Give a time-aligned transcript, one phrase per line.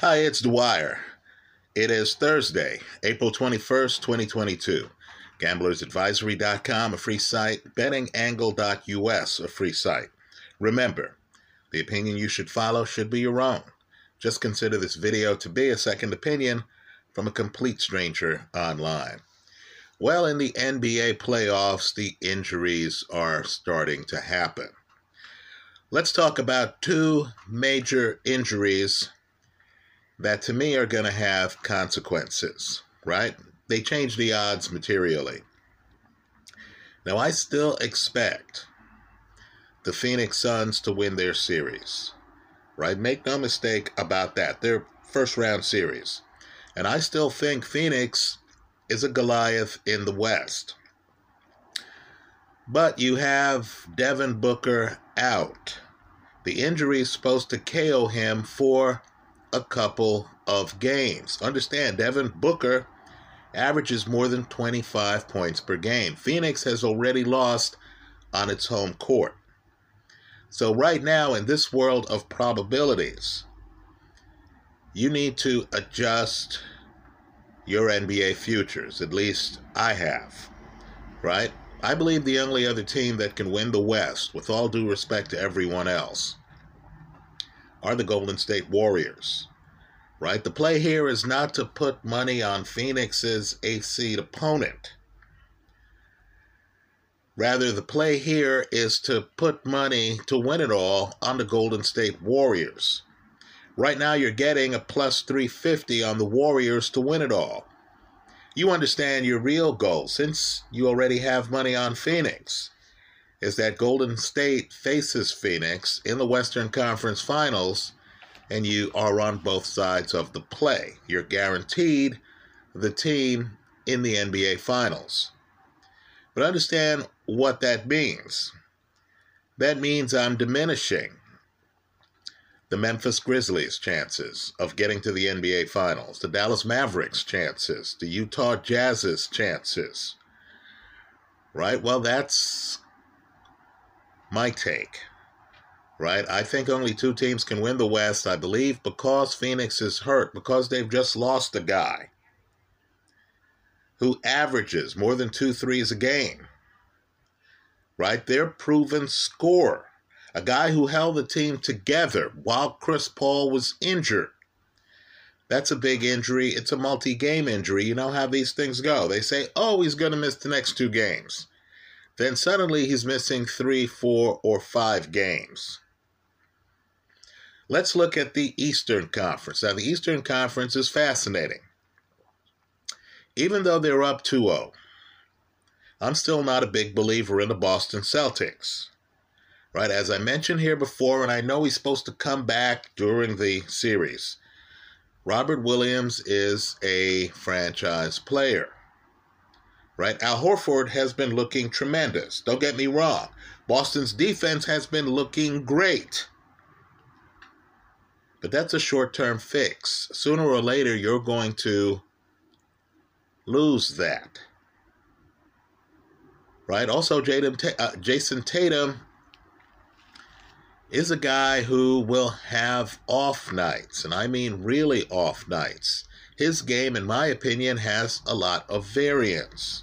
[0.00, 1.00] Hi, it's Dwyer.
[1.74, 4.88] It is Thursday, April 21st, 2022.
[5.40, 7.64] GamblersAdvisory.com, a free site.
[7.74, 10.10] BettingAngle.us, a free site.
[10.60, 11.16] Remember,
[11.72, 13.62] the opinion you should follow should be your own.
[14.20, 16.62] Just consider this video to be a second opinion
[17.12, 19.18] from a complete stranger online.
[19.98, 24.68] Well, in the NBA playoffs, the injuries are starting to happen.
[25.90, 29.10] Let's talk about two major injuries
[30.18, 33.36] that to me are going to have consequences, right?
[33.68, 35.42] They change the odds materially.
[37.06, 38.66] Now, I still expect
[39.84, 42.12] the Phoenix Suns to win their series,
[42.76, 42.98] right?
[42.98, 44.60] Make no mistake about that.
[44.60, 46.22] Their first round series.
[46.76, 48.38] And I still think Phoenix
[48.88, 50.74] is a Goliath in the West.
[52.66, 55.78] But you have Devin Booker out.
[56.44, 59.02] The injury is supposed to KO him for
[59.52, 61.40] a couple of games.
[61.42, 62.86] Understand, Devin Booker
[63.54, 66.14] averages more than 25 points per game.
[66.14, 67.76] Phoenix has already lost
[68.32, 69.34] on its home court.
[70.50, 73.44] So, right now, in this world of probabilities,
[74.94, 76.60] you need to adjust
[77.66, 79.02] your NBA futures.
[79.02, 80.50] At least I have,
[81.22, 81.52] right?
[81.82, 85.30] I believe the only other team that can win the West, with all due respect
[85.30, 86.36] to everyone else,
[87.82, 89.48] are the Golden State Warriors.
[90.20, 90.42] Right?
[90.42, 94.94] The play here is not to put money on Phoenix's eighth seed opponent.
[97.36, 101.84] Rather, the play here is to put money to win it all on the Golden
[101.84, 103.02] State Warriors.
[103.76, 107.68] Right now, you're getting a plus 350 on the Warriors to win it all.
[108.56, 112.70] You understand your real goal, since you already have money on Phoenix,
[113.40, 117.92] is that Golden State faces Phoenix in the Western Conference Finals,
[118.50, 120.94] and you are on both sides of the play.
[121.06, 122.18] You're guaranteed
[122.74, 123.50] the team
[123.86, 125.32] in the NBA Finals.
[126.34, 128.52] But understand what that means.
[129.58, 131.10] That means I'm diminishing
[132.70, 138.06] the Memphis Grizzlies' chances of getting to the NBA Finals, the Dallas Mavericks' chances, the
[138.06, 140.16] Utah Jazz's chances.
[141.54, 141.82] Right?
[141.82, 142.78] Well, that's
[144.30, 145.00] my take.
[145.98, 146.24] Right?
[146.28, 150.32] I think only two teams can win the West, I believe, because Phoenix is hurt,
[150.32, 152.10] because they've just lost a guy
[153.96, 156.46] who averages more than two threes a game.
[157.96, 158.24] Right?
[158.24, 159.88] They're proven scorer
[160.38, 164.28] a guy who held the team together while Chris Paul was injured.
[165.48, 166.50] That's a big injury.
[166.50, 167.84] It's a multi game injury.
[167.84, 169.08] You know how these things go.
[169.08, 171.47] They say, oh, he's going to miss the next two games.
[172.18, 175.80] Then suddenly he's missing three, four, or five games.
[177.68, 179.62] Let's look at the Eastern Conference.
[179.62, 181.60] Now, the Eastern Conference is fascinating.
[183.36, 184.72] Even though they're up 2 0,
[186.00, 188.88] I'm still not a big believer in the Boston Celtics
[189.78, 189.90] right?
[189.90, 193.62] As I mentioned here before, and I know he's supposed to come back during the
[193.68, 194.36] series.
[195.24, 198.70] Robert Williams is a franchise player,
[199.98, 200.22] right?
[200.22, 202.40] Al Horford has been looking tremendous.
[202.40, 203.28] Don't get me wrong.
[203.66, 206.28] Boston's defense has been looking great.
[208.40, 210.08] But that's a short term fix.
[210.12, 212.00] Sooner or later, you're going to
[213.44, 214.40] lose that.
[216.68, 216.88] Right?
[216.88, 219.00] Also, uh, Jayson Tatum
[220.90, 226.04] is a guy who will have off nights, and I mean really off nights.
[226.36, 229.82] His game, in my opinion, has a lot of variance.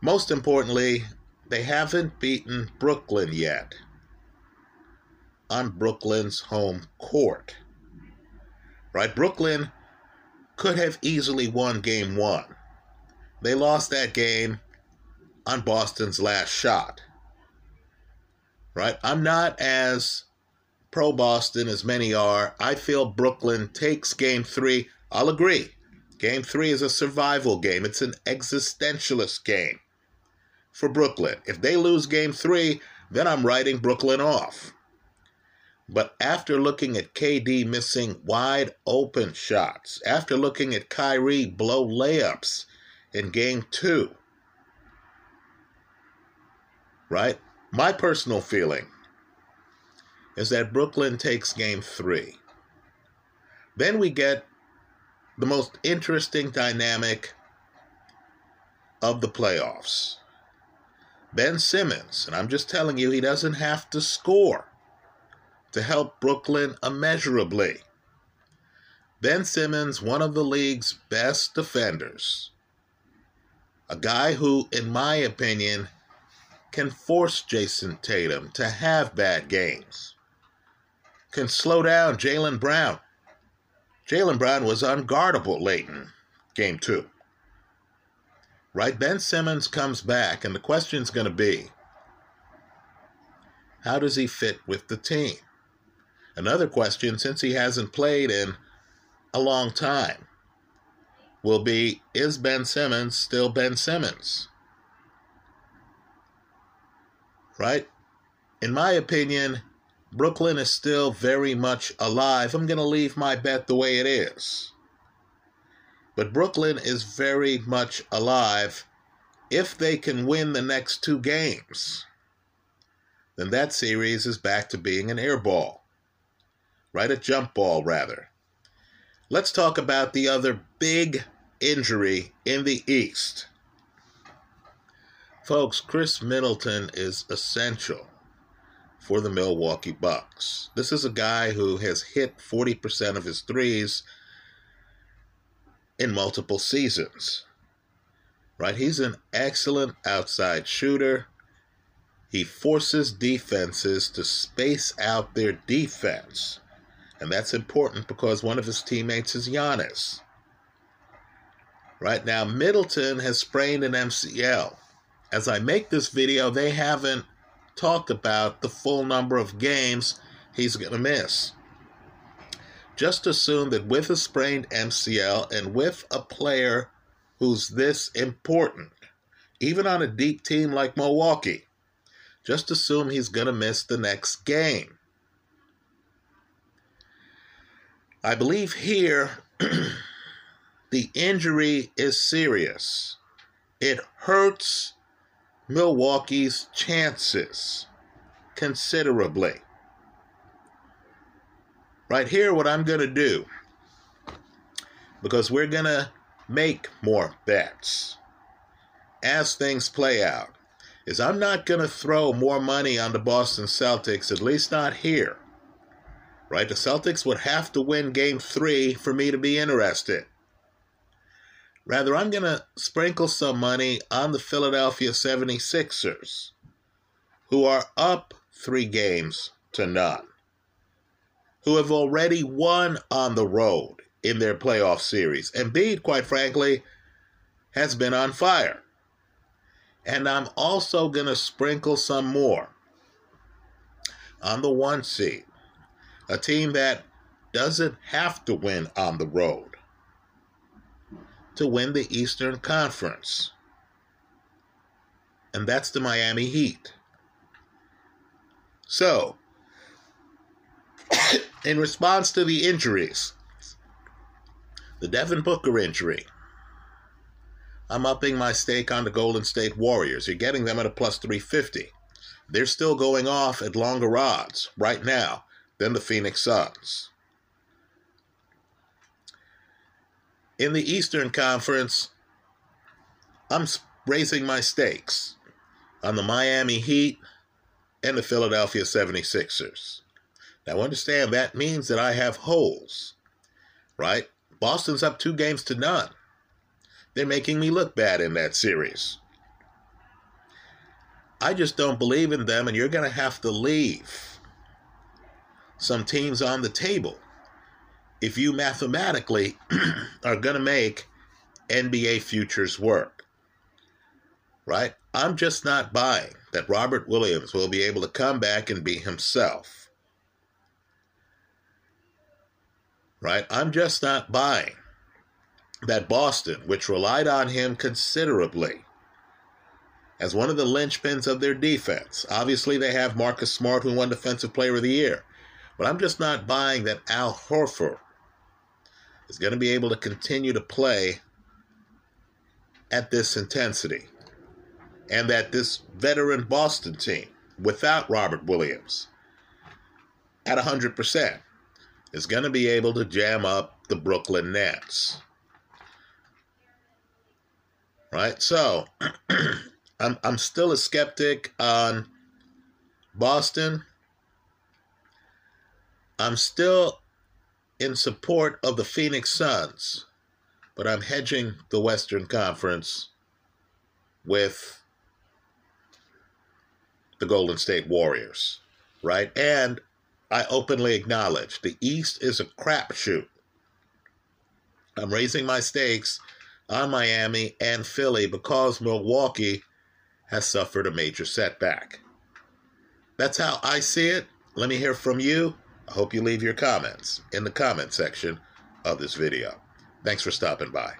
[0.00, 1.04] Most importantly,
[1.48, 3.74] they haven't beaten Brooklyn yet
[5.48, 7.56] on Brooklyn's home court.
[8.92, 9.14] Right?
[9.14, 9.70] Brooklyn
[10.56, 12.46] could have easily won game one.
[13.42, 14.60] They lost that game
[15.46, 17.00] on Boston's last shot
[18.76, 18.98] right?
[19.02, 20.24] I'm not as
[20.92, 22.54] pro Boston as many are.
[22.60, 24.88] I feel Brooklyn takes game three.
[25.10, 25.70] I'll agree.
[26.18, 29.80] Game three is a survival game, it's an existentialist game
[30.76, 31.36] for Brooklyn.
[31.46, 34.74] If they lose game three, then I'm writing Brooklyn off.
[35.88, 42.66] But after looking at KD missing wide open shots, after looking at Kyrie blow layups
[43.14, 44.10] in game two,
[47.08, 47.38] right?
[47.70, 48.88] My personal feeling
[50.36, 52.36] is that Brooklyn takes game three.
[53.74, 54.44] Then we get
[55.38, 57.32] the most interesting dynamic
[59.00, 60.16] of the playoffs.
[61.36, 64.68] Ben Simmons, and I'm just telling you, he doesn't have to score
[65.72, 67.80] to help Brooklyn immeasurably.
[69.20, 72.52] Ben Simmons, one of the league's best defenders.
[73.90, 75.88] A guy who, in my opinion,
[76.72, 80.14] can force Jayson Tatum to have bad games.
[81.32, 82.98] Can slow down Jaylen Brown.
[84.08, 86.08] Jaylen Brown was unguardable late in
[86.54, 87.10] game two.
[88.76, 88.98] Right?
[88.98, 91.70] Ben Simmons comes back, and the question's going to be
[93.84, 95.36] how does he fit with the team?
[96.36, 98.56] Another question, since he hasn't played in
[99.32, 100.26] a long time,
[101.42, 104.48] will be Is Ben Simmons still Ben Simmons?
[107.58, 107.88] Right?
[108.60, 109.62] In my opinion,
[110.12, 112.54] Brooklyn is still very much alive.
[112.54, 114.72] I'm going to leave my bet the way it is.
[116.16, 118.86] But Brooklyn is very much alive
[119.50, 122.06] if they can win the next two games.
[123.36, 125.84] Then that series is back to being an air ball.
[126.92, 127.10] Right?
[127.10, 128.30] A jump ball, rather.
[129.28, 131.24] Let's talk about the other big
[131.60, 133.46] injury in the East.
[135.44, 138.08] Folks, Khris Middleton is essential
[138.98, 140.70] for the Milwaukee Bucks.
[140.74, 144.02] This is a guy who has hit 40% of his threes
[145.98, 147.44] in multiple seasons.
[148.58, 148.76] Right?
[148.76, 151.26] He's an excellent outside shooter.
[152.30, 156.60] He forces defenses to space out their defense.
[157.20, 160.20] And that's important because one of his teammates is Giannis.
[161.98, 164.76] Right now, Middleton has sprained an MCL.
[165.32, 167.24] As I make this video, they haven't
[167.74, 170.20] talked about the full number of games
[170.54, 171.52] he's going to miss
[172.96, 176.90] just assume that with a sprained MCL and with a player
[177.38, 178.90] who's this important,
[179.60, 181.64] even on a deep team like Milwaukee,
[182.44, 184.98] just assume he's going to miss the next game.
[188.24, 189.30] I believe here
[190.90, 193.16] the injury is serious.
[193.80, 194.94] It hurts
[195.68, 197.86] Milwaukee's chances
[198.54, 199.60] considerably.
[202.08, 203.46] Right here, what I'm going to do,
[205.22, 206.10] because we're going to
[206.48, 208.16] make more bets
[209.24, 210.50] as things play out,
[211.04, 214.94] is I'm not going to throw more money on the Boston Celtics, at least not
[214.94, 215.36] here.
[216.48, 216.68] Right?
[216.68, 220.26] The Celtics would have to win game three for me to be interested.
[221.84, 226.52] Rather, I'm going to sprinkle some money on the Philadelphia 76ers,
[227.50, 230.26] who are up three games to none
[231.66, 235.50] who have already won on the road in their playoff series.
[235.50, 236.82] Embiid, quite frankly,
[237.72, 238.80] has been on fire.
[240.06, 242.68] And I'm also going to sprinkle some more
[244.40, 245.44] on the one seed,
[246.28, 247.02] a team that
[247.52, 249.76] doesn't have to win on the road
[251.56, 253.50] to win the Eastern Conference.
[255.52, 256.92] And that's the Miami Heat.
[258.86, 259.36] So,
[261.66, 263.32] in response to the injuries,
[265.00, 266.24] the Devin Booker injury,
[267.90, 270.28] I'm upping my stake on the Golden State Warriors.
[270.28, 271.88] You're getting them at a plus 350.
[272.48, 275.44] They're still going off at longer odds right now
[275.78, 277.10] than the Phoenix Suns.
[280.58, 282.10] In the Eastern Conference,
[283.50, 283.66] I'm
[284.06, 285.34] raising my stakes
[286.02, 287.18] on the Miami Heat
[288.02, 290.00] and the Philadelphia 76ers.
[290.66, 293.14] Now, understand that means that I have holes,
[293.96, 294.28] right?
[294.58, 296.10] Boston's up two games to none.
[297.14, 299.18] They're making me look bad in that series.
[301.40, 304.38] I just don't believe in them, and you're going to have to leave
[305.78, 307.18] some teams on the table
[308.20, 309.56] if you mathematically
[310.24, 311.06] are going to make
[311.68, 313.24] NBA futures work.
[314.64, 314.94] Right?
[315.14, 318.96] I'm just not buying that Robert Williams will be able to come back and be
[318.96, 319.85] himself.
[323.26, 323.44] Right?
[323.50, 324.70] I'm just not buying
[325.82, 328.84] that Boston, which relied on him considerably
[330.20, 332.24] as one of the linchpins of their defense.
[332.30, 335.24] Obviously, they have Marcus Smart, who won Defensive Player of the Year.
[335.76, 337.98] But I'm just not buying that Al Horford
[339.28, 341.18] is going to be able to continue to play
[342.92, 344.04] at this intensity.
[345.10, 347.26] And that this veteran Boston team,
[347.60, 349.08] without Robert Williams,
[350.46, 351.40] at 100%,
[352.12, 355.20] is going to be able to jam up the Brooklyn Nets.
[358.12, 358.40] Right?
[358.40, 358.86] So,
[360.00, 362.08] I'm, I'm still a skeptic on
[363.14, 363.82] Boston.
[366.18, 367.00] I'm still
[367.78, 370.06] in support of the Phoenix Suns,
[370.74, 373.08] but I'm hedging the Western Conference
[374.24, 374.80] with
[377.18, 378.60] the Golden State Warriors,
[379.02, 379.30] right?
[379.36, 379.80] And
[380.30, 383.26] I openly acknowledge the East is a crapshoot.
[384.98, 386.20] I'm raising my stakes
[386.68, 389.62] on Miami and Philly because Milwaukee
[390.30, 392.00] has suffered a major setback.
[393.16, 394.26] That's how I see it.
[394.56, 395.54] Let me hear from you.
[395.88, 398.40] I hope you leave your comments in the comment section
[398.84, 399.54] of this video.
[400.04, 400.94] Thanks for stopping by.